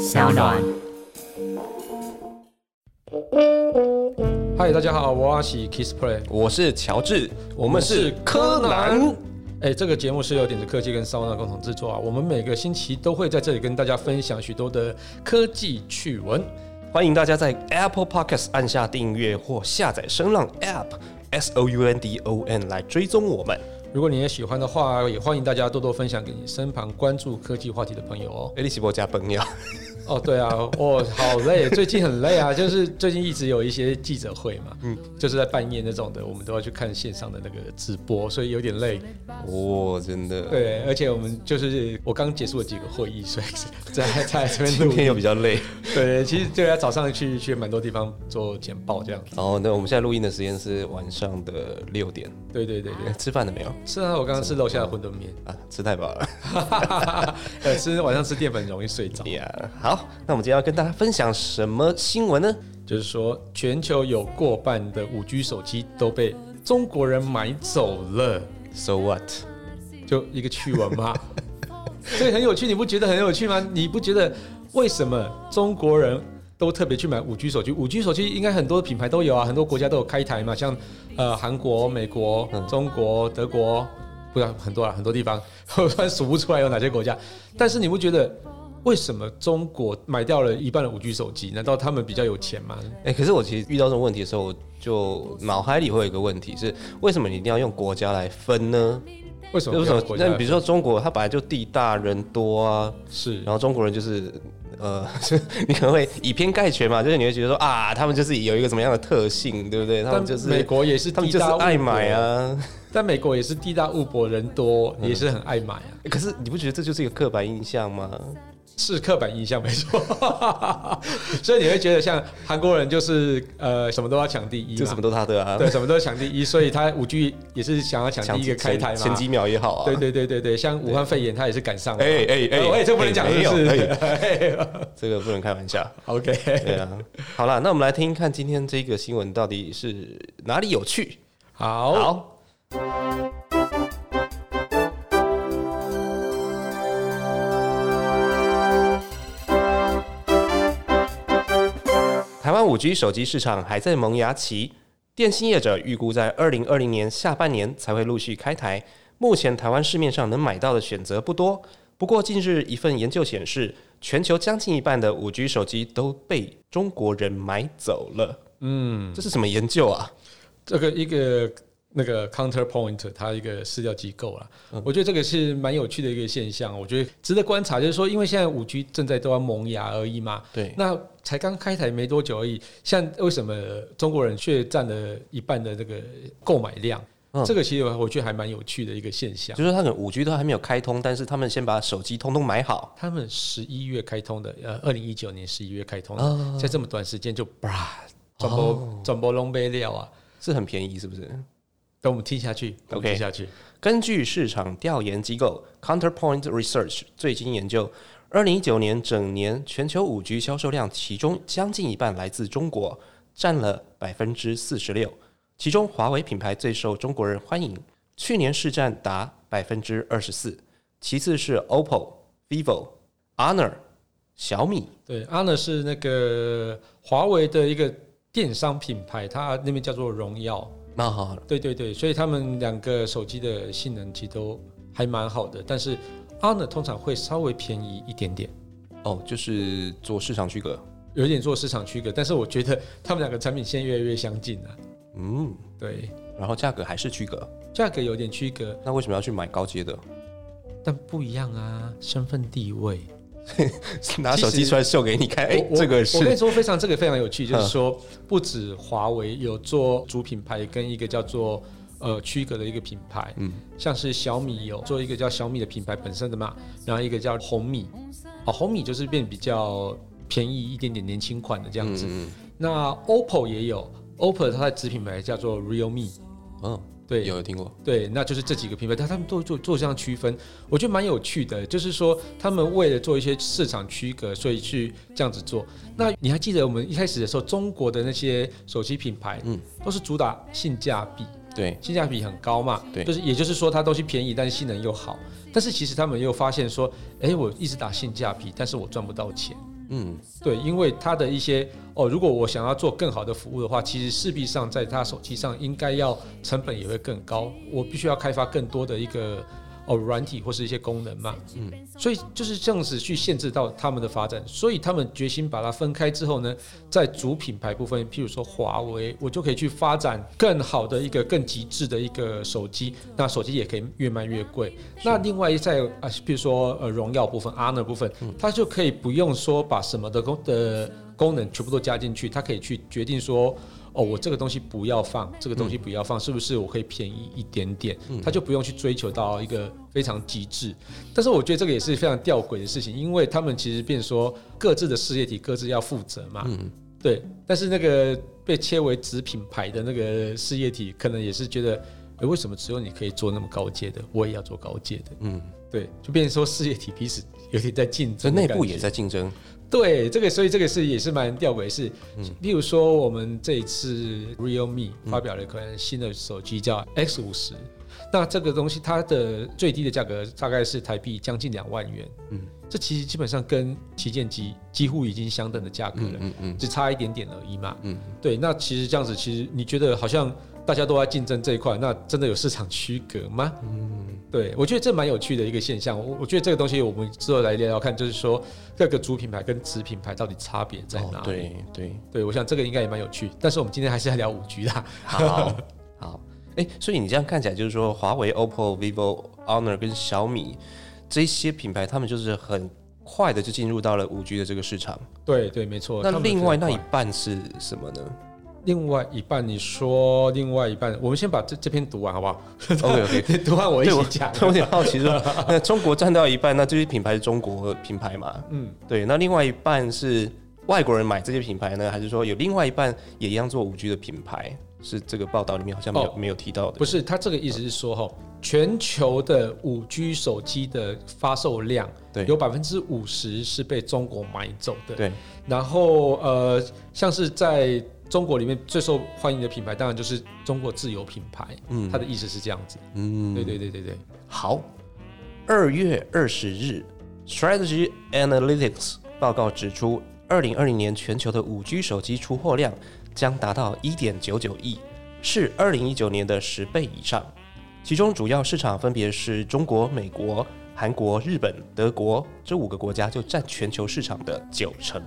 [0.00, 0.56] 小暖。
[4.56, 9.14] 嗨，大家好，我是 Kiss Play，我是乔治，我们是柯南。
[9.60, 11.98] 哎，这个节目是由点子科技跟骚娜共同制作啊。
[11.98, 16.42] 我们每个星期都会在这里跟大家分享许多的科技趣闻。
[16.90, 20.86] 欢迎大家在 Apple Podcast 按下订阅或下载声浪 App
[21.30, 23.60] S O U N D O N 来追踪我们。
[23.92, 28.52] 如果你也喜欢的话，也欢迎大家多多分享给你身旁关注科技话题的朋友哦。
[28.56, 29.42] 哎，利奇波加朋友。
[30.10, 39.00] 哦，对啊，哦，好累，最近很累啊，就是最近一直有一些记者会嘛，嗯，就是在半夜那种的，我们都要去看线上的那个直播，所以有点累。
[39.46, 40.42] 哦，真的。
[40.42, 43.46] 对，而且我们就是我刚结束了几个会议，所以
[43.92, 44.86] 在在这边录。
[44.88, 45.60] 今天又比较累。
[45.94, 49.22] 对，其实就要早上去去蛮多地方做简报这样。
[49.36, 52.28] 哦，那我们现在录音的时间是晚上的六点。
[52.52, 53.12] 对对对对。
[53.16, 53.72] 吃饭了没有？
[53.84, 56.28] 吃啊，我刚刚吃楼下的馄饨面啊，吃太饱了。
[57.62, 59.24] 呃，吃晚上吃淀粉容易睡着。
[59.26, 59.99] 呀，好。
[60.26, 62.54] 那我们今天要跟大家分享什么新闻呢？
[62.86, 66.34] 就是说，全球有过半的五 G 手机都被
[66.64, 68.42] 中国人买走了。
[68.74, 69.22] So what？
[70.06, 71.14] 就一个趣闻嘛。
[72.02, 73.64] 所以很有趣，你不觉得很有趣吗？
[73.72, 74.32] 你不觉得
[74.72, 76.20] 为什么中国人
[76.58, 77.70] 都特别去买五 G 手机？
[77.70, 80.76] 五 G 手机应该很多品牌都有啊，很多国家都有开台嘛，像
[81.16, 83.86] 呃韩国、美国、中国、德国，
[84.32, 85.40] 不知道很多啊，很多地方，
[85.78, 87.16] 我突然数不出来有哪些国家。
[87.56, 88.34] 但是你不觉得？
[88.84, 91.50] 为什么中国买掉了一半的五 G 手机？
[91.54, 92.78] 难道他们比较有钱吗？
[93.04, 99.02] 哎，可是我其实遇到这种问题的时候，我就脑海里会有一个问题是：为什么你一定要用国家来分呢？
[99.52, 99.78] 为什么？
[99.78, 100.02] 为什么？
[100.16, 103.42] 那比如说中国，它本来就地大人多啊，是。
[103.42, 104.32] 然后中国人就是
[104.78, 105.06] 呃，
[105.68, 110.02] 你可能会以偏概全嘛，就是你会觉得说啊，他们就是有一个什么样的特性，对不对？
[110.02, 112.56] 他们就是美国也是，他们就是爱买啊。
[112.90, 115.82] 在美国也是地大物博人多，也是很爱买啊。
[116.08, 118.10] 可是你不觉得这就是一个刻板印象吗？
[118.76, 120.00] 是刻板印象没错，
[121.42, 129.84] 所以你会觉得像韩国人就是呃什么都要抢第一，就什么都他的啊，对，什么都抢第一，所以他五 G 也是想要抢第一个开台嘛，前几秒也好啊。
[129.84, 132.04] 对对对对对，像武汉肺炎他也是赶上了。
[132.04, 133.96] 哎哎哎，哎，这不能讲，是不是？
[134.96, 135.86] 这个不能开玩笑。
[136.06, 136.88] OK，对啊。
[137.36, 141.18] 好了，那我们来听看今天这个新闻到底是哪里有趣。
[141.52, 142.38] 好。
[142.70, 142.78] 台
[152.70, 154.70] 五 G 手机市场还在萌芽期，
[155.16, 158.80] 电信业者预估在二零二零年下半年才会陆续开台。
[159.18, 161.60] 目前台湾市面上能买到的选择不多，
[161.98, 168.38] 不过近日一份研究显示，全球将近一半的五 G 手机都被中国人买走了。
[168.60, 170.08] 嗯，这是什么研究啊？
[170.64, 171.50] 这个一个。
[171.92, 174.48] 那个 Counterpoint，它一个市调机构啦，
[174.84, 177.80] 我觉得这个是蛮有趣的一个现象，我觉得值得观察。
[177.80, 182.60] 就是说，因为现在五 G 正在都要萌芽而已嘛，对，那才刚开台没多久而已。
[182.84, 183.54] 像为什么
[183.98, 185.96] 中国人却占了一半的这个
[186.44, 187.04] 购买量？
[187.44, 189.56] 这个其实我觉得还蛮有趣的一个现象。
[189.56, 192.94] 就是他们五 G 都还没有开通，但是他们先把手机通通买好。
[192.98, 198.00] 他们十一月开通的，呃，二零一九年十一月开通的，在这么短时间就啪
[198.36, 200.08] 转播转播龙杯料啊，
[200.40, 201.28] 是很便宜，是不是？
[202.00, 203.46] 等我们听下去，OK 下去。
[203.78, 207.90] 根据市场调研机构 Counterpoint Research 最新研究，
[208.30, 212.98] 二零一九年整年全球五 G 销售量，其中将近一半来自中国，
[213.34, 215.12] 占了百分之四十六。
[215.58, 217.76] 其中华为品牌最受中国人欢迎，
[218.16, 220.58] 去年市占达百分之二十四，
[221.02, 222.14] 其次是 OPPO、
[222.48, 222.88] vivo、
[223.36, 223.72] Honor、
[224.36, 224.88] 小米。
[225.04, 227.94] 对，Honor 是那个华为的一个
[228.32, 230.70] 电商品牌，它那边叫做荣耀。
[230.94, 234.60] 蛮好，对对对，所以他们两个手机的性能其实都
[234.92, 235.96] 还蛮好的，但是
[236.40, 238.50] Honor 通常会稍微便宜一点点。
[239.04, 240.78] 哦，就是做市场区隔，
[241.14, 244.76] 有点做市场区隔，但是我觉得他们两个产品线越来越相近了。
[245.16, 248.78] 嗯，对，然后价格还是区隔，价格有点区隔。
[248.84, 249.98] 那为什么要去买高阶的？
[250.84, 253.00] 但不一样啊，身份地位。
[254.18, 261.62] 拿手机出来秀给你看，哎，这个是我跟你说非常这个非常有趣，就是说不止华为有做主品牌跟一个叫做
[261.98, 266.54] 呃区隔的一个品牌，嗯，像是小米有做一个叫小米的品牌本身的嘛，
[266.84, 267.86] 然后一个叫红米，
[268.44, 269.96] 哦，红米就是变比较
[270.28, 272.06] 便宜一点点年轻款的这样子，
[272.56, 276.10] 那 OPPO 也有，OPPO 它的子品牌叫做 Realme，
[276.62, 276.80] 嗯。
[277.10, 277.68] 对，有听过。
[277.82, 281.66] 对，那就是这几个品牌，但他们都做做这样区分，我觉得蛮有趣的。
[281.66, 285.66] 就是说，他们为了做一些市场区隔，所以去这样子做。
[285.96, 295.18] 那你还记得我们一开始的时候，中国的那些手机品牌，嗯，都是主打性价比，对，性价比很高嘛，对，就是也就是说，它东西便宜，但是性能又好。
[295.52, 296.88] 但是其实他们又发现说，
[297.20, 299.56] 哎，我一直打性价比，但是我赚不到钱。
[299.92, 309.44] 嗯，对，因为他的一些哦，如果我想要做更好的服务的话，其实势必上在他手机上应该要成本也会更高，我必须要开发更多的一个
[309.90, 316.54] 哦软体或是一些功能嘛，嗯，所以就是这样子去限制到他们的发展，所以他们决心把它分开之后呢，
[316.88, 324.78] 在主品牌部分，譬如说华为，我就可以去发展更好的一个更极致的一个手机，那手机也可以越卖越贵。
[325.04, 333.56] 那另外在啊，譬如说呃荣耀部分、Honor 部分，它就可以不用说把什么的功的功能全部都加进去，它可以去决定说。
[333.92, 337.98] 哦，我这个东西不要放，这个东西不要放，是不是我可以便宜一点点？
[338.22, 340.74] 他就不用去追求到一个非常极致。
[341.14, 346.44] 但是我觉得这个也是非常吊诡的事情，因为他们其实变说各自的事业体各自要负责嘛。
[346.46, 346.70] 嗯，
[347.02, 347.22] 对。
[347.46, 351.82] 但是那个被切为子品牌的那个事业体，可能也是觉得，
[352.18, 355.12] 诶，为什么只有你可以做那么高阶的，我也要做高阶的？
[355.20, 357.22] 嗯，对，就变成说事业体彼此
[357.52, 359.30] 有点在竞争，内部也在竞争。
[359.70, 361.92] 对，这个所以这个是也是蛮吊诡的事。
[362.16, 367.54] 嗯，例如说我们这一次 Realme 发表了一款新的手机叫 X 五十，
[368.12, 372.08] 那这个东西它的最低的价格大概是台币将近两万元。
[372.30, 376.18] 嗯，这其实基本上跟旗舰机几乎已经相等的价格了。
[376.18, 377.76] 嗯嗯，只差一点点而已嘛。
[377.82, 380.34] 嗯，对，那其实这样子，其实你觉得好像？
[380.70, 383.52] 大家都在竞争这一块，那真的有市场区隔吗？
[383.64, 385.98] 嗯，对我觉得这蛮有趣的一个现象。
[385.98, 388.40] 我我觉得这个东西我们之后来聊聊看，就是说
[388.76, 391.24] 各个主品牌跟子品牌到底差别在哪里？
[391.24, 393.28] 对对对，我想这个应该也蛮有趣。
[393.40, 394.70] 但是我们今天还是要聊五 G 的。
[395.02, 395.56] 好，
[395.98, 396.20] 好，
[396.54, 400.56] 哎，所以你这样看起来就是说，华为、OPPO、vivo、Honor 跟小米
[401.08, 402.70] 这些品牌，他们就是很
[403.02, 404.96] 快的就进入到了五 G 的这个市场。
[405.24, 406.00] 对对，没错。
[406.00, 408.00] 那另外那一半是什么呢？
[408.64, 412.42] 另外一半，你说另外一半，我们先把这这篇读完好不好
[412.82, 414.32] ？OK OK， 读完我一起讲。
[414.40, 418.34] 我有点好奇说，那中国占到一半，那这些品牌是中国品牌嘛？
[418.50, 419.04] 嗯，对。
[419.04, 420.30] 那另外一半是
[420.66, 424.56] 外国人买这些品牌呢，还是说有另外一半也一样做五 G 的品牌？
[424.82, 426.78] 是这个报道里面好像没有没有提到的。
[426.78, 428.08] 不是，他这个意思是说哈，
[428.40, 434.94] 全球的五 G 手机的发售量，对，有百分之五十是被中国买走的。
[434.94, 435.12] 对。
[435.46, 436.64] 然后呃，
[436.94, 441.56] 像是在中国里面最受欢迎的品牌，当然就是中国自有品牌。
[441.68, 442.76] 嗯，他的意思是这样子。
[442.94, 443.96] 嗯，对对对对对。
[444.26, 444.60] 好，
[445.46, 446.84] 二月二十日
[447.24, 452.72] ，Strategy Analytics 报告指出，二零二零年全球的五 G 手机出货量
[453.14, 454.80] 将达到一点九九亿，
[455.22, 457.24] 是二零一九年的十倍以上。
[457.84, 465.00] 其中主要市场分别是中国、美国、韩国、日本、德国这五个国家，就占全球市场的九成。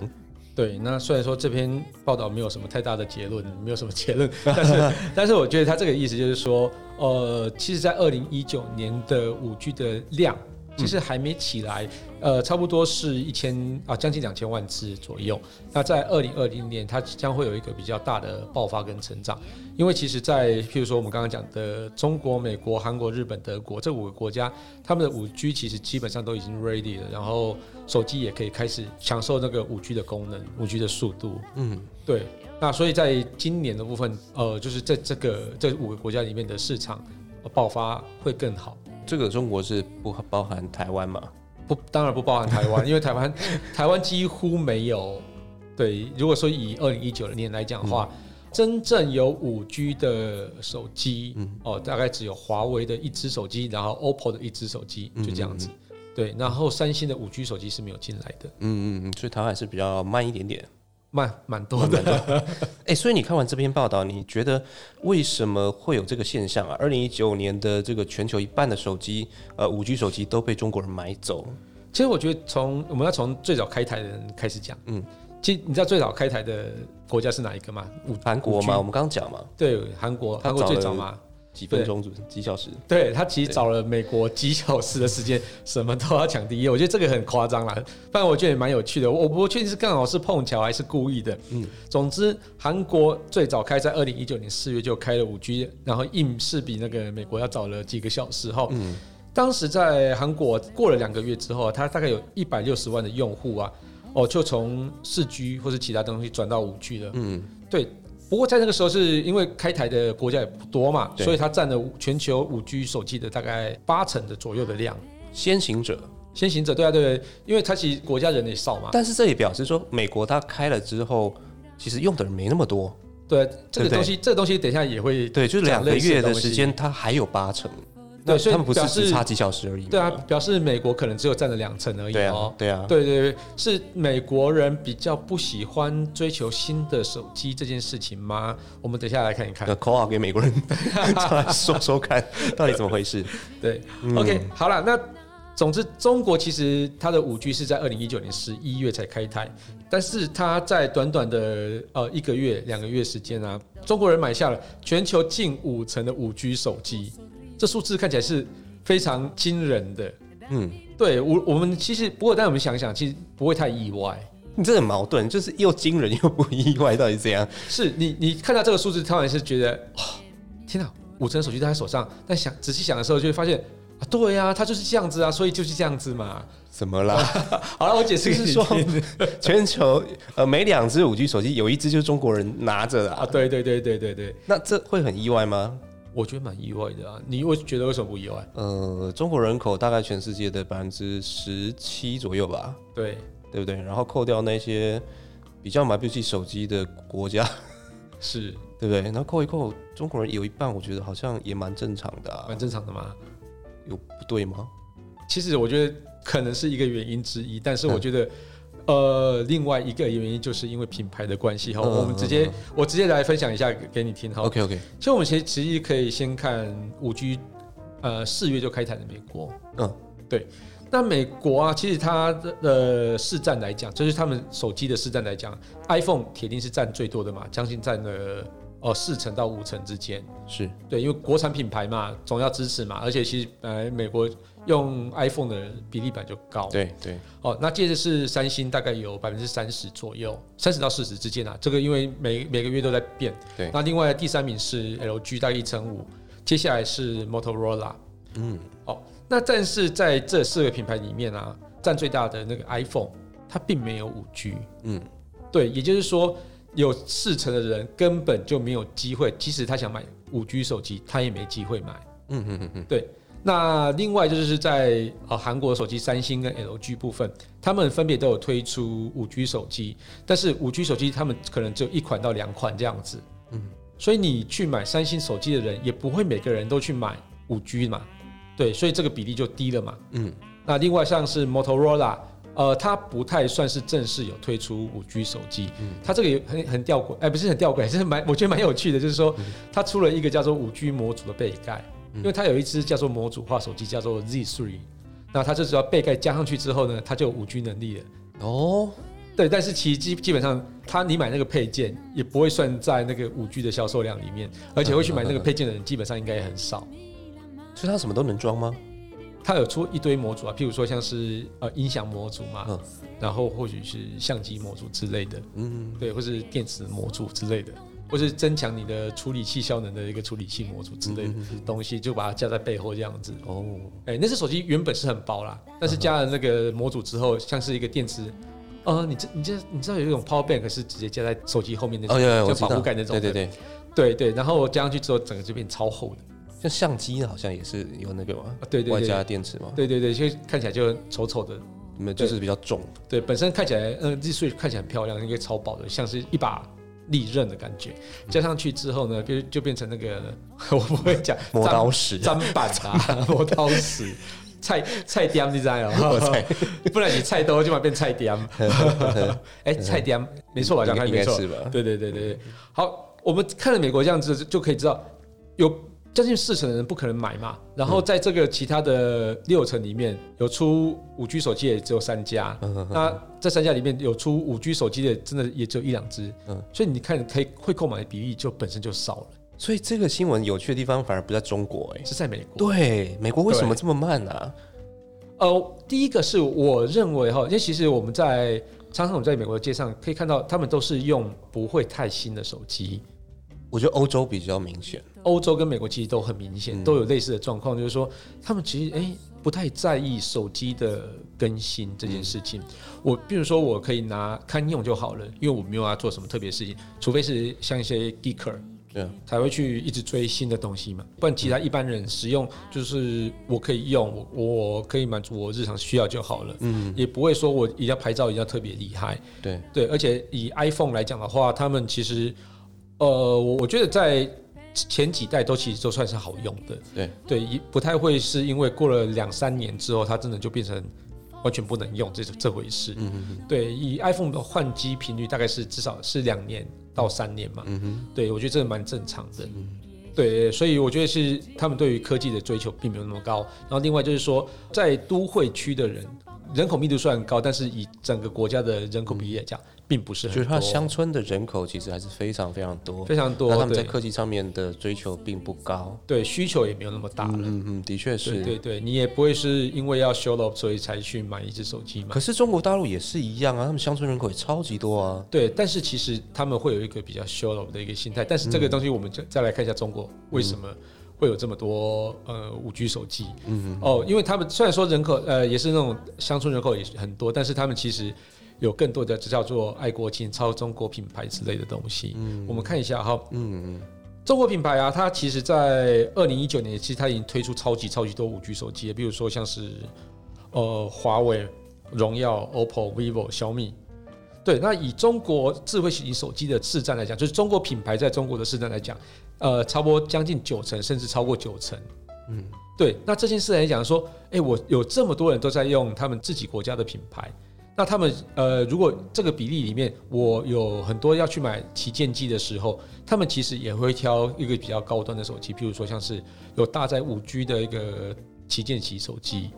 [0.54, 10.36] 对，那虽然说这篇报道没有什么太大的结论，没有什么结论，但是但是我觉得他这个意思就是说，呃，其实，在二零一九年的五 G 的量。
[10.76, 11.88] 其实还没起来，
[12.20, 15.40] 呃，差不多是一千啊，将近两千万次左右。
[15.72, 19.40] 那在二零二零年，它将会有一个比较大的爆发跟成长。
[19.76, 27.56] 因为其实，在譬如说我们刚刚讲的中国、美国、韩国、日本、德国这五个国家，他们的五 G 其实基本上都已经 ready 了，然后
[27.86, 31.40] 手机也可以开始享受那个五 G 的功能、五 G 的速度。
[31.56, 32.26] 嗯，对。
[32.60, 37.04] 那所以在今年的部分，呃，就是在这个这五个国家里面的市场
[37.52, 38.76] 爆发会更好。
[39.06, 41.22] 这个中国是不包含台湾嘛？
[41.66, 43.32] 不，当然不包含台湾， 因为台湾
[43.74, 45.20] 台湾几乎没有。
[45.76, 48.08] 对，如果说以二零一九年来讲的话，
[48.52, 55.68] 真正有五 G 的手机，哦，大概只有华为的一只手机，然后 OPPO 的一只手机，就这样子。
[56.14, 58.48] 对，然后三星的五 G 手机是没有进来的。
[58.60, 60.64] 嗯嗯嗯，所以台湾还是比较慢一点点。
[61.14, 62.44] 蛮蛮多的，
[62.86, 64.60] 哎，所以你看完这篇报道，你觉得
[65.02, 66.76] 为什么会有这个现象啊？
[66.76, 71.46] 二零一九年的这个全球一半的手机，呃，五 G 手机都被中国人买走。
[71.92, 75.00] 其实我觉得从我们要从最早开台的人开始讲，嗯，
[75.40, 76.72] 其实你知道最早开台的
[77.08, 77.88] 国家是哪一个吗？
[78.24, 78.76] 韩国吗？
[78.76, 81.16] 我们刚刚讲嘛，对，韩国，韩国最早嘛。
[81.54, 82.68] 几分钟，几小时？
[82.88, 86.68] 对他其实找了美国几小时的时间，什么都要抢第一。
[86.68, 87.72] 我觉得这个很夸张啦，
[88.10, 89.08] 不然我觉得也蛮有趣的。
[89.10, 91.38] 我不确定是刚好是碰巧还是故意的。
[91.50, 98.50] 嗯，总之韩国最早开在二零一九年四月就开了五 G，然后硬是比那个美国要早了几个小时。
[98.50, 98.96] 后，嗯，
[99.32, 103.72] 当时在韩国过了两个月之后，它大概有一百六十万的用户啊，
[104.12, 107.10] 哦，就从四 G 或者其他东西转到五 G 了。
[107.14, 107.86] 嗯，对。
[108.28, 114.96] 不过在那个时候，是因为开台的国家也不多嘛，所以它占了全球五 G 手机的大概八成的左右的量。
[115.32, 115.98] 先行者，
[116.32, 118.88] 先行者，对啊，对，因为它其实国家人也少嘛。
[118.92, 121.34] 但是这也表示说，美国它开了之后，
[121.76, 122.94] 其实用的人没那么多。
[123.28, 127.70] 对，这个东西，这个东西等一下也会对，就是两个月的时间，它还有八成。
[128.26, 129.88] 那对所以他们不是只差几小时而已吗？
[129.90, 132.56] 对啊，表示美国可能只有占了两成而已对哦啊，。
[132.56, 138.56] 对啊，对对对，是美国人比较不喜欢追求新的手机这件事情吗？
[138.80, 139.74] 我们等一下来看一看那。
[139.74, 140.50] 口号给美国人
[141.52, 142.24] 说说看，
[142.56, 143.22] 到底怎么回事？
[143.60, 144.98] 对、嗯 o k 好了，那
[145.54, 149.48] 总之，中国其实它的五 G 是在二零一九年十一月才开台，
[149.90, 157.12] 但是它在短短的呃一个月、两个月时间啊，中国人买下了全球近五成的五 G 手机，
[157.64, 158.46] 这数字看起来是
[158.84, 160.12] 非常惊人的。
[160.50, 164.20] 嗯，对我，我们其实不过，但我们想想，其实不会太意外。
[164.54, 167.48] 你这很矛盾，就是又惊人又不意外，到底怎样？
[167.66, 170.02] 是你，你看到这个数字，当然是觉得，哦，
[170.66, 172.06] 天哪，五成手机在他手上。
[172.26, 173.58] 但想仔细想的时候，就会发现
[173.98, 176.44] 啊，对呀、啊，他就是这样子啊，所以就是这样子嘛。
[176.68, 177.16] 怎么啦？
[177.80, 179.02] 好了，我解释是说听
[179.40, 180.04] 全球
[180.34, 185.72] 呃每两只五 G 手机有一只就是中国人拿着的、啊，啊，对对对对对对，那这会很意外吗？
[186.14, 187.20] 我觉得蛮意外的啊。
[187.26, 188.48] 你会觉得为什么不意外？
[188.54, 193.18] 呃，中国人口大概全世界的百分之十七左右吧，对，
[193.50, 193.74] 对不对？
[193.76, 195.00] 然后扣掉那些
[195.62, 197.48] 比较买不起手机的国家，
[198.20, 199.00] 是对不对？
[199.02, 203.14] 然后扣一扣，中国人有一半，我觉得好像也蛮正常的、啊蛮，正常的嘛。
[203.86, 204.68] 有不对吗？
[205.28, 205.94] 其实我觉得
[206.24, 208.28] 可能是一个原因之一，但是我觉得。
[208.86, 214.42] 呃，另外一个原因就是因为品牌的关系哈，嗯我们直接我直接来分享一下给给你听哈。
[214.42, 217.38] OK OK，其实我们其实其实可以先看五 G，
[218.02, 219.52] 呃，四月就开台的美国。
[219.78, 219.92] 嗯，
[220.28, 220.46] 对。
[220.90, 228.46] 那美国啊，其实它的呃市占来讲，就是他们手机的市占来讲，iPhone 铁定是占最多的嘛，将近占了
[228.80, 230.22] 哦四成到五成之间。
[230.46, 234.28] 是对，因为国产品牌嘛，总要支持嘛，而且其实呃美国
[234.66, 236.68] 用 iPhone 的比例本来就高。
[236.70, 241.56] 对对，哦，那接着是三星，大概有百分之三十左右，三十到四十之间啊。
[241.60, 243.34] 这个因为每每个月都在变。
[243.56, 246.04] 对那另外第三名是 LG，大概一成五，
[246.44, 247.94] 接下来是 Motorola。
[248.36, 253.10] 嗯，哦，那但是在这四个品牌里面啊，占最大的那个 iPhone，
[253.48, 254.54] 它并没有五 G。
[254.82, 255.00] 嗯，
[255.52, 256.36] 对，也就是说，
[256.74, 262.00] 有四成的人根本就没有机会，即使他想买五 G 手机，他也没机会买。
[262.28, 262.84] 嗯嗯嗯嗯，
[263.46, 273.22] 那另外就是在呃韩国手机三星跟 LG 部分，他们分别都有推出五 G 手机，但是五 G 手机他们可能只有一款到两款这样子。
[273.52, 273.60] 嗯。
[273.96, 278.02] 所以你去买三星手机的人，也不会每个人都去买五 G 嘛，
[278.56, 279.94] 对，所以这个比例就低了嘛。
[280.10, 280.32] 嗯，
[280.66, 282.18] 那另外像是 Motorola，
[282.54, 285.90] 呃，它不太算是正式有推出五 G 手机，嗯。
[286.02, 289.34] 它这个也很很吊诡，哎、不是很吊诡， 是蛮我觉得蛮有趣的，就是说
[289.72, 291.84] 它出了一个叫做五 G 模组的背盖，
[292.16, 294.78] 因为它有一只叫做模组化手机叫做 Z3，
[295.32, 298.04] 那它就只要背盖加上去之后呢，它就有五 G 能力了。
[298.40, 298.90] 哦，
[299.36, 306.86] 对，但是其实基基本上，它你买那个配件也不会算在那个五 G 的销售量里面，而且会去买那个配件的人基本上应该也很少。
[307.74, 308.72] 所以它什么都能装吗？
[309.42, 312.80] 它有出一堆模组啊，譬如说像是呃音响模组嘛，嗯
[313.20, 317.72] 然后或许是相机模组之类的，嗯，对，或是电池模组之类的，
[318.14, 321.34] 或是增强你的处理器效能的一个处理器模组之类的
[321.66, 323.34] 东西，就把它架在背后这样子。
[323.44, 323.64] 哦，
[324.06, 328.22] 哎、那只手机原本是很薄啦，但是加了那个模组之后，像是一个电池。
[328.84, 333.50] 呃，你这你这你知道有一种 power bank 是直接加在手机后面那种，哦有有，我像保，护盖那种，对对对，
[333.96, 336.18] 对对，然后加上去之后，整个就变超厚的，
[336.62, 341.58] 像相机好像也是有那个嘛，啊对对外加，电池嘛，对对对，就看起来就丑丑的，
[341.98, 346.62] 你们就是比较重，对，本身看起来，嗯、z Switch 看起来很漂亮，应该超薄的，像是一把
[347.08, 347.94] 利刃的感觉。
[348.28, 350.22] 加上去之后呢，就就变成那个
[350.70, 354.14] 我不会讲磨刀石，砧板啊， 磨刀石。
[354.60, 356.20] 菜菜雕你知道我吗？
[356.32, 356.42] 猜
[356.90, 358.38] 不然你菜刀就嘛变菜雕。
[359.64, 360.86] 哎，菜雕没错吧？
[360.86, 361.36] 讲的应没错。
[361.48, 361.68] 吧？
[361.70, 362.38] 对对对对对。
[362.72, 365.04] 好，我们看了美国这样子就可以知道，
[365.56, 365.68] 有
[366.14, 367.58] 将近四成的人不可能买嘛。
[367.74, 372.56] 然后在这个其他的六成里面，有出五 G 手机也只有三家。
[372.62, 376.32] 嗯那这三家里面有出五 G 手机的，真的也只有一两只。
[376.48, 379.26] 嗯所以你看，可以会购买的比例就本身就少了，
[379.58, 382.68] 所以这个新闻有趣的地方反而不在中国，哎，是在美国。
[382.68, 384.54] 对，美国为什么这么慢啊？
[385.38, 393.02] 呃，第一个是我认为哈，因为其实我们在常常我们在美国的街上可以看到，他们都是用不会太新的手机。
[393.74, 396.84] 我觉得欧洲比较明显，欧洲跟美国其实都很明显，嗯。
[396.84, 398.08] 都有类似的状况，就是说
[398.40, 399.12] 他们其实哎、
[399.42, 402.62] 不太在意手机的更新这件事情。
[403.02, 408.54] 我比如说我可以拿堪用就好了，因为我没有要做什么特别事情，除非是像一些 geeker
[408.92, 419.20] 对啊，才会去一直追新的东西嘛，不然其他一般人使用就是我可以用，我我可以满足我日常需要就好了，嗯，也不会说我一定要拍照一定要特别厉害。
[419.42, 422.32] 对，对，而且以 iPhone 来讲的话，他们其实，
[422.98, 424.28] 呃，我我觉得在
[424.72, 426.78] 前几代都其实都算是好用的。
[426.94, 430.82] 对对，一不太会是因为过了两三年之后，它真的就变成
[431.42, 432.94] 完全不能用这这回事。
[432.96, 437.62] 嗯嗯对，以 iPhone 的换机频率大概是至少是两年到三年嘛。
[437.66, 439.44] 嗯哼，对，我觉得这个蛮正常的。
[439.44, 439.68] 嗯
[440.14, 443.40] 对，所以我觉得是他们对于科技的追求并没有那么高。
[443.62, 446.06] 然后另外就是说，在都会区的人
[446.54, 450.28] 人口密度虽然高，但是以整个国家的人口比例来讲，并不是。
[450.28, 455.98] 就是它乡村的人口其实还是非常非常多，非常多，那他们在科技上面的追求并不高。
[456.06, 457.38] 对需求也没有那么大了。
[457.42, 458.42] 嗯嗯，的确是。
[458.42, 462.08] 对对，你也不会是因为要 show off 所以才去买一只手机嘛。
[462.10, 465.24] 可是中国大陆也是一样啊，他们乡村人口也超级多啊。
[465.30, 470.68] 对，但是其实他们会有一个比较 show off 的一个心态，但是这个东西我们再再来看一下中国为什么
[471.16, 473.26] 会有这么多呃五 G 手机。
[473.46, 478.12] 嗯哦，因为他们虽然说人口呃也是那种乡村人口也是很多，但是他们其实
[478.60, 482.14] 有更多的这叫做爱国情、超中国品牌之类的东西。
[482.16, 483.80] 嗯我们看一下哈，嗯嗯，
[484.24, 489.72] 中国品牌啊，它其实在二零一九年，其实它已经推出超级超级多五 G 手机了，比如说像是
[490.52, 491.46] 呃华为、
[491.90, 493.74] 荣耀、OPPO、vivo、小米。
[494.44, 498.94] 对，那以中国智慧型手机的市占来讲，就是中国品牌在中国的市占来讲，
[499.38, 501.78] 呃，差不多将近九成，甚至超过九成。
[502.28, 502.44] 嗯，
[502.76, 507.32] 对，那这件事来讲说，哎，我有这么多人都在用他们自己国家的品牌，
[507.76, 516.22] 那他们呃，如果这个比例里面，我有很多要去买旗舰机的时候，他们其实也会挑一个比较高端的手机，譬如说像是
[516.54, 518.14] 有搭载五 G 的一个
[518.46, 519.50] 旗舰级手机，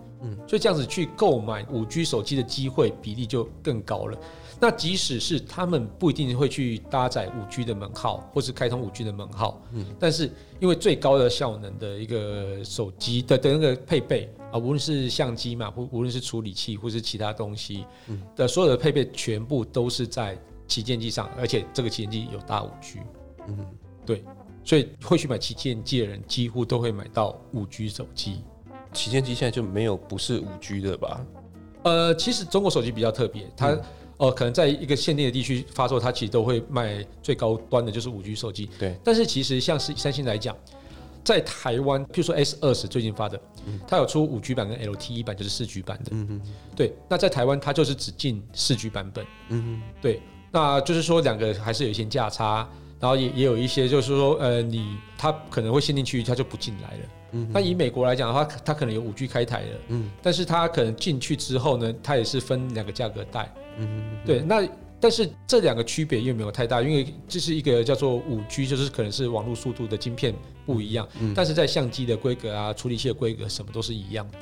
[0.46, 4.18] 所以这样子去购买五 G 手机的机会比例就更高了。
[4.58, 18.22] 那即使是他们不一定会去搭载五 G 的门号，或是开通五 G 的门号，嗯，但是因为最高的效能的一个手机的的那个配备啊，无论是相机嘛，或无论是处理器或是其他东西，嗯。
[18.34, 23.00] 的所有的配备全部都是在旗舰机上，而且这个旗舰机有大五 G，
[23.48, 23.66] 嗯，
[24.06, 24.24] 对，
[24.64, 28.40] 所以会去买旗舰机的人几乎都会买到五 G 手机。
[28.96, 31.20] 旗舰机现在就没有不是五 G 的吧？
[31.82, 33.82] 呃，其实中国手机比较特别，它、嗯
[34.18, 38.70] 呃可能在一个限定的地区发售，它其实都会卖最高端的就是五 G 手机。
[38.78, 40.56] 对，但是其实像是三星来讲，
[41.22, 43.38] 在台湾，譬如说 S 二十最近发的，
[43.86, 46.12] 它有出五 G 版跟 LTE 版，就是四 G 版的。
[46.12, 46.40] 嗯嗯
[46.74, 49.26] 对，那在台湾它就是只进四 G 版本。
[49.50, 52.66] 嗯对，那就是说两个还是有一些价差，
[52.98, 57.00] 然后也也有一些就是说，呃，你它可能会限定区域，它就不进来了。
[57.32, 63.52] 嗯那以美国来讲的话，它可能有五 G 开台了，嗯但是它可能进去之后呢，它也是分两个价格带。
[63.78, 64.66] 嗯对，那
[64.98, 74.38] 但是这两个区别又没有太大，因为这是一个叫做五 G，就是可能是网络速度的晶片不一样，嗯但是在相机的规格啊、处理器的规格什么都是一样的。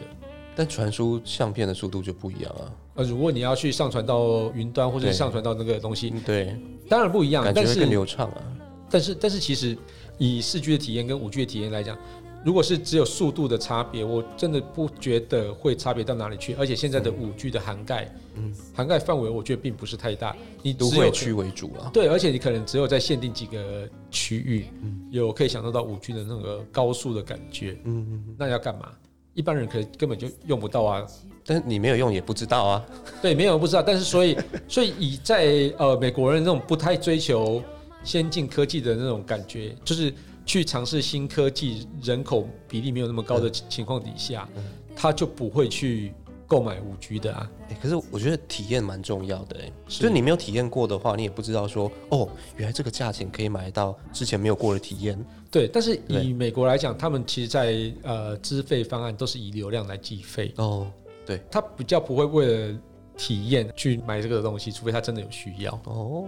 [0.56, 2.72] 但传输相片的速度就不一样啊。
[2.94, 6.56] 呃，如果你要去上传到云端或者上传到那个东西，嗯对，
[6.88, 8.42] 当然不一样，但感觉更是流畅啊。
[8.88, 9.76] 但是但是其实
[10.18, 11.98] 以四 G 的体验跟五 G 的体验来讲，
[12.44, 16.54] 如果是只有速度的差别，我真的不觉得会差别到哪里去。
[16.54, 21.90] 而且现在的五 G 的涵盖，嗯涵盖范围我觉得并不是太大，你都只有会区为主啊。
[21.92, 27.76] 对，而且你可能只有在限定几个区域，嗯有可以享受到五 G 的那个高速的感觉。
[27.84, 28.92] 嗯嗯，那要干嘛？
[29.34, 31.06] 一般人可能根本就用不到啊。
[31.46, 32.84] 但是你没有用也不知道啊。
[33.20, 33.82] 对，没有不知道。
[33.82, 37.62] 但是所以 所以以在呃美国人那种不太追求
[38.02, 40.12] 先进科技的那种感觉，就是
[40.46, 44.48] 去尝试新科技，人口比例没有那么高的情情况底下，
[44.96, 46.12] 他就不会去
[46.46, 47.50] 购买五 G 的啊。
[47.68, 55.18] 欸可是我觉得体验蛮重要的、欸，是就是你没有体验过的话，你也不知道说，哦，原来这个价钱可以买到之前没有过的体验。
[55.50, 60.52] 对，但是以美国来讲，他们其实在呃资费方案都是以流量来计费。
[60.57, 60.87] 哦
[61.26, 62.78] 对他比较不会为了
[63.16, 65.72] 体验去买这个东西，除非他真的有需要。
[65.85, 66.26] 哦，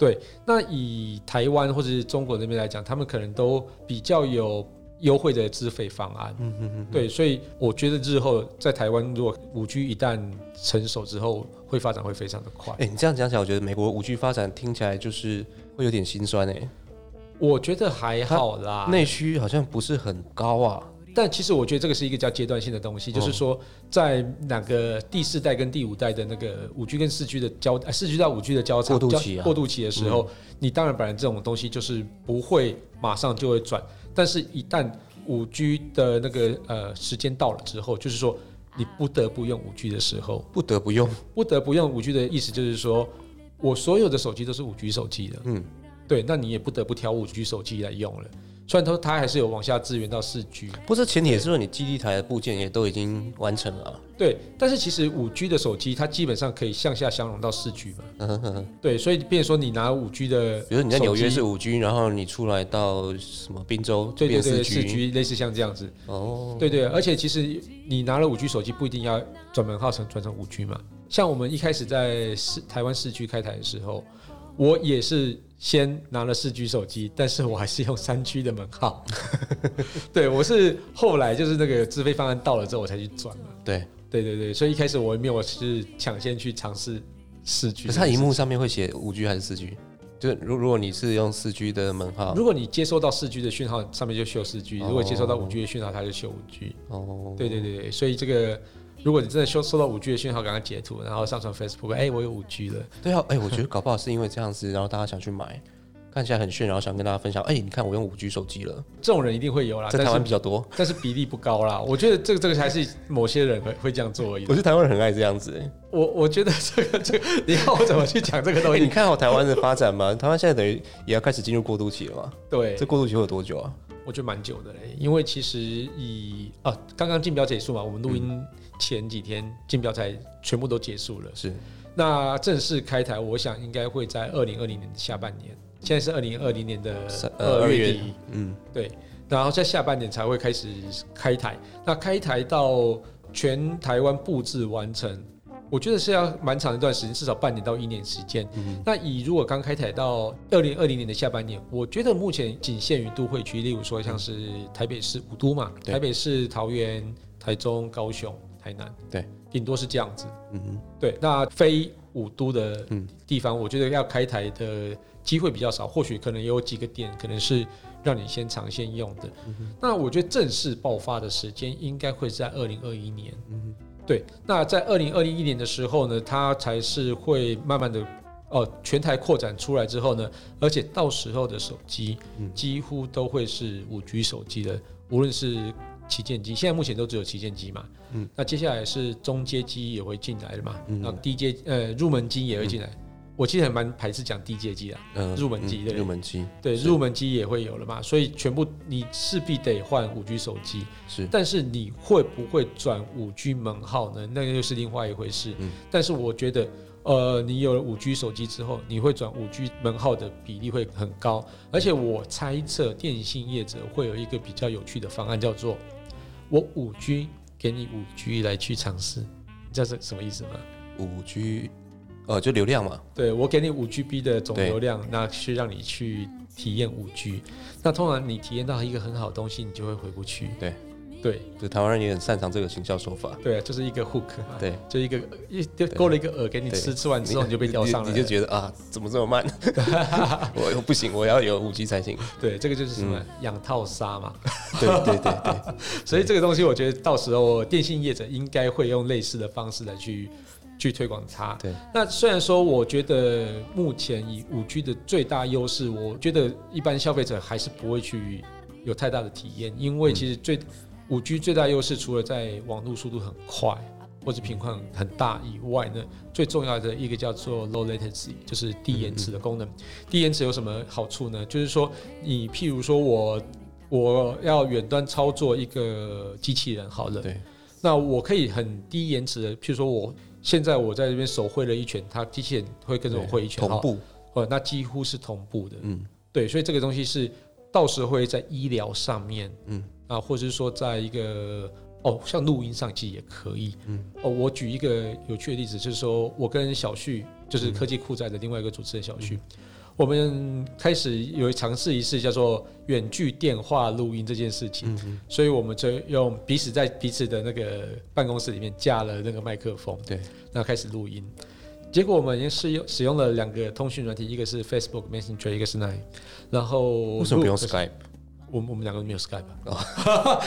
[0.00, 4.66] 对，那以台湾或者是中国那边来讲，他们可能都比较有
[5.00, 6.34] 优惠的资费方案。
[6.38, 10.20] 嗯嗯嗯，对，所以我觉得日后在台湾，如果五 G 一旦
[10.62, 12.74] 成熟之后，会发展会非常的快。
[12.78, 15.44] 哎、你这样讲起来，我觉得美国五 G 发展听起来就是
[15.76, 16.68] 会有点心酸哎、
[17.38, 18.86] 我觉得还好啦。
[18.90, 20.82] 内需好像不是很高啊。
[21.16, 23.58] 但其实我觉得这个是一个叫阶段性的东西，就是说
[23.90, 29.42] 在哪个第四代跟第五代的那个五 G 跟四 G 的交呃四 G 到五 G 的交叉交过渡期啊。
[29.42, 33.82] 过渡期的时候，你当然本来这种东西就是不会马上就会转，
[34.14, 34.92] 但是一旦
[35.24, 38.38] 五 G 的那个呃时间到了之后，就是说
[38.76, 43.08] 你不得不用五 G 的时候，不得不用，不得不用五 G 的意思就是说
[43.58, 45.64] 我所有的手机都是五 G 手机的，嗯，
[46.06, 48.28] 对，那你也不得不挑五 G 手机来用了。
[48.66, 70.80] 虽然说它还是有往下支援到四 G，不是前提也是说你基地台的部件也都已经完成了啊、对，但是其实五 G 的手机它基本上可以向下相容到四 G 嘛，对，所以变成说你拿五 G 的，比如你在纽约是五 G，然后你出来到什么滨州变四对对对，四 G，G 类似像这样子，哦，对对，而且其实你拿了五 G 手机不一定要转门号成转成五 G 嘛。
[71.08, 74.02] 像我们一开始在市台湾市区开台的时候，
[74.56, 79.04] 我也是先拿了四 G 手机，但是我还是用三 G 的门号。
[80.12, 83.44] 对我是后来就是那个资费方案到了之后，我才去转嘛。
[83.64, 87.02] 对，对对对，所以一开始我没有是抢先去尝试
[87.44, 87.86] 四 G。
[87.86, 89.76] 可是它荧幕上面会写五 G 还是四 G？
[90.18, 96.74] 就是如如果你是用四 G 的门号，如果你接收到四 G 的讯号，上面就秀四 G；哦如果接收到五 G 的讯号，它就秀五 G。
[96.88, 98.58] 哦，对对对对，所以这个
[99.02, 102.82] 如果你真的收收到五 G 的讯号，赶快截图，然后上传 Facebook，哎、我有五 G 了。
[103.02, 105.62] 对啊，哎、我觉得搞不好是因为这样子，然后大家想去买，
[106.12, 111.80] 看起来很炫，然后想跟大家分享，哎、你看我用五 G 手机了，这种人一定会有啦，在台湾比较多，但是比例不高啦。
[111.80, 114.48] 我觉得这个这个还是某些人会会这样做而已我。
[114.48, 118.88] 觉得台湾人很爱这样子、哎我我觉得这个这个，你要我怎么去讲这个东西、你？
[118.88, 120.14] 看好台湾的发展吗？
[120.14, 122.32] 台湾现在等于也要开始进入过渡期了嘛？
[122.50, 123.72] 对这，过渡期会有多久啊？
[124.04, 128.44] 我觉得蛮久的嘞，因为其实以啊，刚刚竞标结束嘛，我们录音
[128.78, 131.30] 前几天竞标才全部都结束了。
[131.34, 131.52] 是
[131.94, 135.56] 那正式开台，我想应该会在二零二零年的下半年。
[135.80, 136.94] 现在是二零二零年的
[137.38, 138.90] 二月底，嗯，对，
[139.28, 140.68] 然后在下半年才会开始
[141.14, 141.56] 开台。
[141.84, 142.98] 那开台到
[143.32, 145.22] 全台湾布置完成，
[145.70, 148.48] 我觉得是要蛮长一段时间，至少半年到一年时间。
[148.56, 158.34] 嗯那以如果刚开台到二零二零年的下半年，我觉得目前仅限于都会区，例如说像是台北市五都嘛，台北市、桃园、台中、高雄、
[158.66, 160.26] 台南，对，顶多是这样子。
[160.52, 167.64] 嗯哼，对，那非五都的嗯地方，我觉得要开台的机会比较少，或许可能有几个点可能是
[168.02, 169.30] 让你先尝先用的。
[169.80, 173.32] 那我觉得正式爆发的时间应该会是在二零二一年。
[173.50, 173.72] 嗯
[174.04, 178.04] 对，那在二零二一年的时候呢，它才是会慢慢的
[178.48, 185.72] 哦全台扩展出来之后呢，而且到时候的手机嗯几乎都会是五 G 手机的，无论是
[186.08, 187.84] 旗舰机，现在目前都只有旗舰机嘛。
[188.12, 190.76] 嗯，那接下来是中阶机也会进来的嘛？
[190.88, 192.90] 嗯那低阶呃入门机也会进来。
[193.38, 200.86] 我其实还蛮排斥讲低阶机啊，嗯入门机对入门机对，入门机也会有了嘛，所以全部你势必得换五 G 手机。
[201.06, 204.26] 是但是你会不会转五 G 门号呢？
[204.26, 205.54] 那个又是另外一回事。
[205.58, 206.66] 嗯但是我觉得，
[207.02, 211.46] 呃，你有了五 G 手机之后，你会转五 G 门号的比例会很高。
[211.70, 215.76] 而且我猜测电信业者会有一个比较有趣的方案，叫做
[216.48, 217.28] 我五 G
[217.58, 220.50] 给你五 G 来去尝试，你知道这什么意思吗？
[220.98, 221.70] 五 G，
[222.26, 227.42] 呃，就流量嘛，对我给你五 GB 的总流量，那是让你去体验五 G。
[227.82, 230.50] 那通常你体验到一个很好的东西，你就会回不去。
[230.58, 230.74] 对
[231.22, 234.56] 对就台湾人也很擅长这个行销手法，对啊，就是一个 hook 嘛。
[234.58, 238.10] 对，就一个一就勾了一个饵给你吃，吃完之后你就被钓上了。
[238.10, 239.44] 你就觉得啊，怎么这么慢？
[240.54, 242.16] 我又不行，我要有五 G 才行。
[242.40, 244.32] 对，这个就是什么嗯养套杀嘛。
[244.78, 245.74] 对对对对，
[246.04, 250.28] 所以这个东西，我觉得到时候电信业者应该会用类似的方式来去
[250.78, 251.54] 去推广它。
[251.54, 258.44] 对，那虽然说，我觉得目前以五 G 的最大优势，我觉得一般消费者还是不会去
[258.84, 260.58] 有太大的体验，因为其实最
[261.08, 263.76] 五 G 最大优势，除了在网络速度很快。
[264.24, 269.68] 或者频宽很大以外呢，最重要的一个叫做 low latency，就是低延迟的功能。
[270.10, 271.46] 低延迟有什么好处呢？
[271.46, 271.88] 就是说，
[272.24, 273.40] 你譬如说我
[273.88, 277.40] 我要远端操作一个机器人，好了，对，
[277.80, 283.96] 那我可以很低延迟的，譬如说我现在我在这边手挥了一拳，它机器人会跟着我挥一拳，同步，
[284.34, 287.30] 呃，那几乎是同步的，嗯对，所以这个东西是
[287.70, 291.70] 到时候会在医疗上面，嗯啊，或者是说在一个
[292.02, 299.38] 哦，像录音上其实也可以，嗯哦，我举一个有趣的例子，就是说我跟小旭，就是科技酷宅的另外一个主持人小旭。
[299.96, 310.20] 我们开始有尝试一次叫做远距电话录音这件事情，嗯嗯，所以我们就用彼此在彼此的那个办公室里面架了那个麦克风，对，
[310.52, 311.24] 那开始录音。
[311.90, 316.00] 结果我们已经试用使用了两个通讯软体，一个是 Facebook Messenger，一个是 Line，
[316.50, 317.88] 然后为什么不用 Skype？
[318.50, 319.42] 我们我们两个都没有 Skype，、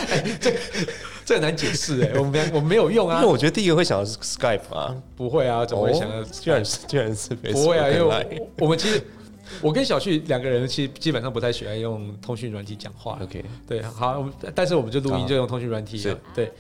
[0.09, 0.57] 哎这个
[1.25, 3.17] 这很难解释哎， 我们两我们没有用啊。
[3.17, 6.25] 因为，我觉得第一个会想到是 Skype 啊，不会啊，怎么会想到哦。
[6.31, 8.23] 居然是居然是不会啊，因为我
[8.59, 9.01] 我们其实
[9.61, 16.01] 我跟小旭两个人其实基本上不太喜欢用通讯软体讲话，OK，对，好，我们但是我们就录音就用通讯软体
[16.33, 16.51] 对。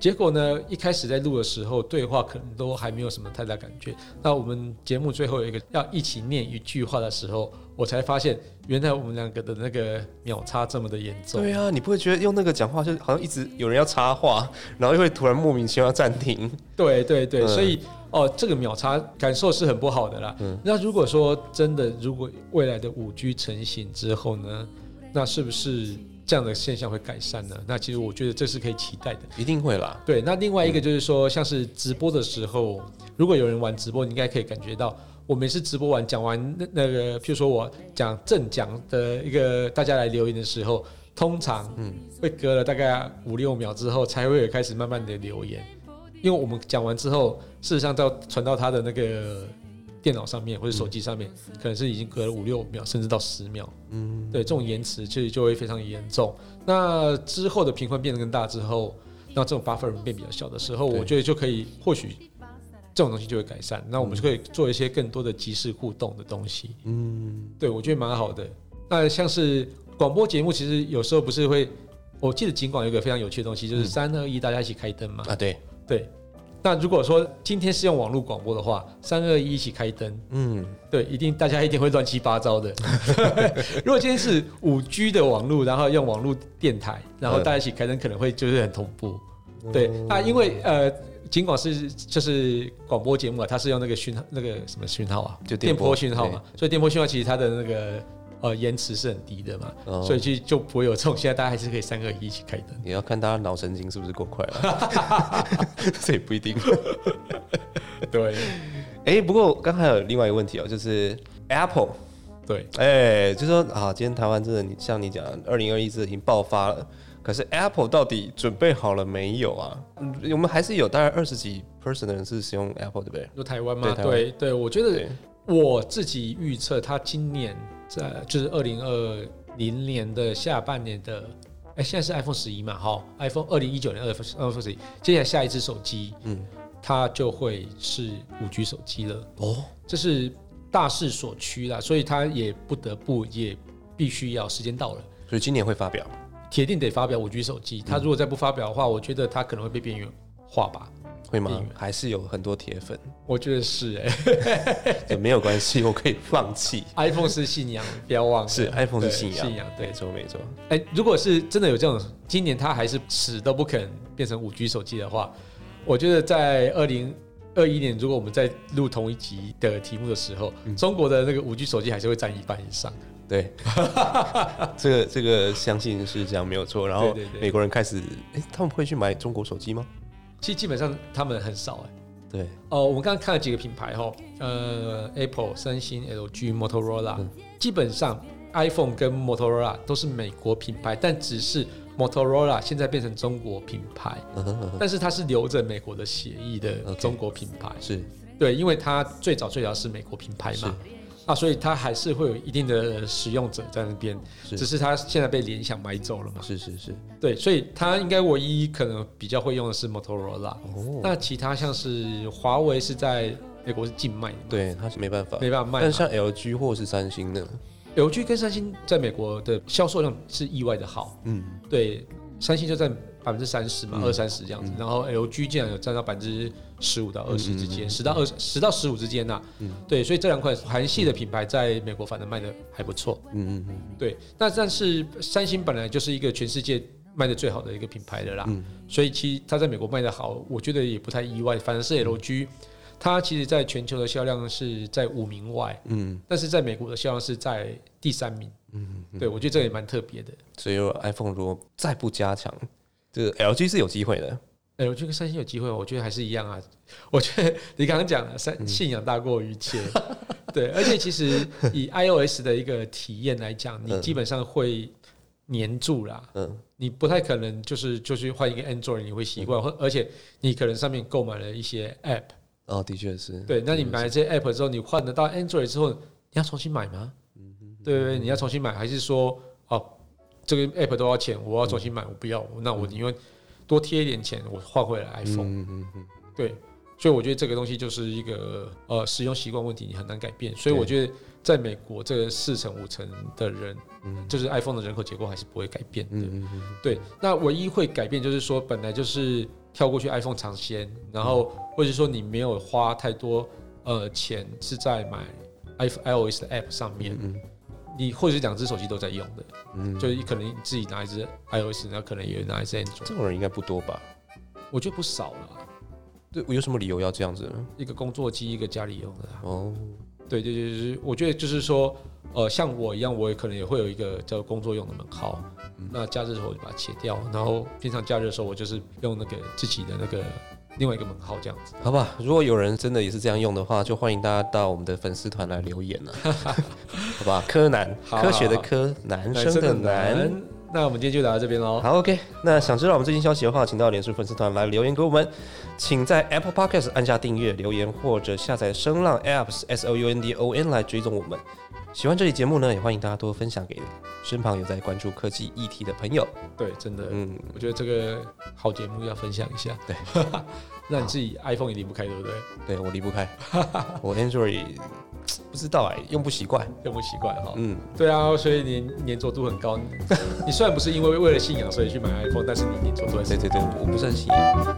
[0.00, 3.92] 结果呢，一开始在录的时候，对话可能都还没有什么太大感觉。
[4.22, 8.36] 那我们节目最后有一个要一起念一句话的时候，我才发现，
[8.66, 11.40] 原来我们两个的那个秒差这么的严重。
[11.40, 16.50] 对啊，你不会觉得用那个讲话就好像一直有人要插话，然后又会突然莫名其妙暂停？
[16.74, 17.78] 对对对，嗯所以
[18.10, 20.34] 哦，这个秒差感受是很不好的啦。
[20.40, 24.68] 嗯那如果说真的，如果未来的五 G 成型之后呢，
[25.12, 25.94] 那是不是
[26.26, 27.56] 这样的现象会改善呢？
[27.64, 29.20] 那其实我觉得这是可以期待的。
[29.36, 29.96] 一定会啦。
[30.04, 32.82] 对，那另外一个就是说，像是直播的时候，
[33.16, 34.94] 如果有人玩直播，你应该可以感觉到，
[35.28, 41.94] 我每次直播完讲完那那个，譬如说我讲正讲的一个大家来留言的时候，通常嗯。
[42.20, 45.64] 会隔了大概五六秒之后，才会有开始慢慢的留言，
[46.20, 49.46] 因为我们讲完之后，事实上到传到他的那个
[50.02, 51.30] 电脑上面或者手机上面，
[51.62, 53.72] 可能是已经隔了五六秒，甚至到十秒。
[53.90, 56.34] 嗯，对，这种延迟其实就会非常严重。
[56.66, 58.96] 那之后的频宽变得更大之后，
[59.32, 62.16] 那这种 buffer 变比较小的时候，我觉得就可以或许
[62.94, 63.84] 这种东西就会改善。
[63.88, 66.70] 那我们就可以做一些更多的即时互动的东西。
[66.84, 68.48] 嗯，对我觉得蛮好的。
[68.88, 71.68] 那像是广播节目，其实有时候不是会，
[72.20, 75.24] 我记得尽管有一个非常有趣的东西，就是嗯三二一，大家一起开灯嘛。
[75.28, 76.08] 啊，对，对。
[76.60, 82.74] 那如果说今天是用网络广播的话，三二一一起开灯，嗯，对，一定大家一定会乱七八糟的。
[83.84, 89.18] 如果今天是五 G 的网络，然后用网络电台，然后大家一起开灯，可能会就是很同步。
[89.72, 90.92] 对，那因为呃，
[91.30, 98.02] 尽管是就是广播节目啊，它是用那个讯号那个什么讯号啊，就电波波讯号嘛，所以电波讯号其实它的那个
[98.40, 101.16] 呃延迟是很低的嘛，哦所以就就不会有这种。
[101.16, 102.68] 现在大家还是可以三个一一起开灯。
[102.84, 105.48] 你要看大家脑神经是不是够快了，
[106.00, 106.56] 这也不一定。
[108.10, 108.34] 对
[109.04, 111.16] 哎、不过刚才有另外一个问题哦，就是
[111.48, 111.88] Apple，
[112.46, 116.86] 对，哎、就说啊，今天台湾真的，你像你讲，二零二一这已经爆发了，
[117.28, 119.78] 可是 Apple 到底准备好了没有啊？
[120.00, 123.28] 嗯我们还是有大概二十几 person 的人是使用 Apple，对不对？
[123.36, 123.94] 就台湾吗？
[123.94, 125.06] 对对对，我觉得，
[125.44, 127.54] 我自己预测，它今年
[127.86, 131.22] 在就是二零二零年的下半年的，
[131.76, 136.42] 哎，现在是 iPhone 十一嘛，哈，iPhone 二零一九年 iPhone iPhone 十一，接下来下一只手机，嗯，
[136.80, 138.08] 它就会是
[138.42, 140.32] 五 G 手机了，哦，这是
[140.70, 143.54] 大势所趋啦，所以它也不得不也
[143.98, 145.02] 必须要时间到了。
[145.28, 146.06] 所以今年会发表，
[146.50, 150.08] 铁定得发表五 G 手机，他如果再不发表的话，我觉得他可能会被边缘
[150.46, 150.90] 化吧。
[151.30, 151.62] 会吗？
[151.74, 156.84] 还是有很多铁粉，我觉得是哎、 也没有关系，我可以放弃。
[156.96, 158.48] iPhone 是信仰，不要忘了。
[158.48, 159.92] 是 iPhone 是信仰，信仰对没。
[159.92, 160.40] 错没错。
[160.70, 165.30] 哎、如果是真的有这种，今年它还是死都不肯变成五 G 手机的话，
[165.84, 167.14] 我觉得在二零
[167.54, 172.90] 二一年，如果我们在录同一集的题目的时候，嗯中国的那个五 G 手机还是会占一半以上。
[173.28, 173.52] 对，
[174.76, 176.88] 这个这个相信是这样没有错。
[176.88, 179.86] 然后美国人开始，哎、他们会去买中国手机吗？
[180.40, 181.90] 其实基本上他们很少哎、
[182.30, 187.28] 对，哦，我们刚刚看了几个品牌哈，呃，Apple、三星、LG、Motorola，、嗯。
[187.58, 191.66] 基本上 iPhone 跟 Motorola 都是美国品牌，但只是
[191.98, 197.70] Motorola 现在变成中国品牌，嗯哼嗯哼，但是它是留着美国的协议的中国品牌。
[197.80, 198.00] 是。
[198.38, 200.76] 对，因为它最早最早是美国品牌嘛，
[201.28, 206.40] 啊，所以它还是会有一定的使用者在那边，只是它现在被联想买走了嘛。
[206.40, 215.36] 是是是，对，所以它应该唯一可能比较会用的是 Motorola，、哦，那其他像是华为是在美国是禁卖的，对，它是没办法。
[215.38, 215.82] 没办法卖。
[215.82, 217.46] 但像 LG 或是三星呢
[217.94, 222.06] ？LG 跟三星在美国的销售量是意外的好，嗯，对，
[222.40, 222.90] 三星就占
[223.22, 224.04] 百分之三十嘛，嗯。
[224.04, 226.50] 二三十这样子，然后 LG 竟然有占到百分之
[226.80, 229.72] 十五到二十之间，十到二十到十五之间呐、嗯。
[229.86, 233.96] 对，所以这两款韩系的品牌在美国反正卖的还不错，嗯嗯嗯。
[233.98, 236.82] 对，那但是三星本来就是一个全世界
[237.14, 238.64] 卖的最好的一个品牌的啦，嗯。
[238.88, 242.46] 所以其实它在美国卖的好，我觉得也不太意外，反而是 LG。
[243.00, 246.20] 它其实在全球的销量是在五名外，嗯。
[246.26, 248.50] 但是在美国的销量是在第三名。
[248.72, 250.32] 嗯嗯，对，我觉得这个也蛮特别的。
[250.58, 252.52] 所以 iPhone 如果再不加强，
[253.18, 254.38] 这个 LG 是有机会的。
[254.76, 256.62] 哎、我觉得跟三星有机会，我觉得还是一样啊。
[257.10, 259.82] 我觉得你刚刚讲了，嗯三信仰大过于一切。
[260.54, 264.88] 对，而且其实以 iOS 的一个体验来讲，你嗯基本上会
[265.46, 266.22] 黏住啦。
[266.34, 270.08] 嗯你不太可能就是就去换一个 Android 你会习惯，或而且
[270.40, 272.22] 你可能上面购买了一些 App，
[272.66, 273.40] 哦，的确是。
[273.40, 275.98] 对，那你买了这些 App 之后，你换得到 Android 之后，你
[276.34, 277.12] 要重新买吗？
[277.82, 279.38] 对对对，你要重新买，还是说哦，
[280.48, 281.38] 这个 App 多少钱？
[281.44, 283.14] 我要重新买，我不要，那我宁愿
[283.66, 285.46] 多贴一点钱，我换回来 iPhone。
[285.46, 286.54] 嗯嗯嗯，对，
[286.96, 290.56] 所以我觉得这个东西就是一个呃使用习惯问题，你很难改变。
[290.56, 293.06] 所以我觉得在美国这个四成五成
[293.36, 294.26] 的人，嗯。
[294.26, 296.16] 就是 iPhone 的人口结构还是不会改变的。
[296.16, 303.46] 嗯嗯嗯对，那唯一会改变就是说，本来就是跳过去 iPhone 尝鲜，然后或者说你没有花太多
[303.84, 305.26] 呃钱是在买
[305.78, 307.34] iPhone iOS 的 App 上面，嗯
[307.98, 314.00] 你或者是两只手机都在用的，嗯，就是可能你自己拿一只 iOS，然后可能也拿一只 Android，这种人应该不多吧？
[314.70, 315.48] 我觉得不少了。
[316.30, 317.66] 对，有什么理由要这样子呢？
[317.76, 319.74] 一个工作机，一个家里用的啊、哦，
[320.28, 321.96] 对对对，就是我觉得就是说，
[322.34, 325.42] 呃，像我一样，我也可能也会有一个叫工作用的门号。
[325.90, 330.22] 那假日的时候我就把它切掉，然后平常假日的时候我就是用那个自己的那个
[330.78, 331.74] 另外一个门号这样子。
[331.82, 336.12] 好吧，如果有人真的也是这样用的话，就欢迎大家到我们的粉丝团来留言了，
[337.18, 337.42] 好吧？
[337.46, 340.30] 柯南，好科学的科，男生的男。，
[340.72, 341.80] 那我们今天就聊到这边喽。
[341.80, 342.18] 好，OK。
[342.44, 345.26] 那想知道我们最新消息的话，请到脸书粉丝团来留言给我们。
[345.78, 351.38] 请在 Apple Podcast 按下订阅、留言，或者下载声浪 Apps S O U N D O N 来追踪我们。
[351.94, 353.80] 喜欢这期节目呢，也欢迎大家多分享给
[354.22, 356.26] 身旁有在关注科技议题的朋友。
[356.56, 358.22] 对，真的，嗯，我觉得这个
[358.54, 359.76] 好节目要分享一下。
[359.86, 359.96] 对，
[360.88, 362.32] 那你自己 iPhone 也离不开，对不对？
[362.66, 363.28] 对我离不开，
[364.00, 364.64] 我 Android
[365.50, 367.54] 不知道哎，用不习惯，用不习惯哈。
[367.56, 369.76] 嗯，对啊，所以你粘着度很高。
[370.46, 373.36] 你虽然不是因为为了信仰所以去买 iPhone，但是你粘着度在。
[373.36, 374.76] 对对对，我不算信仰。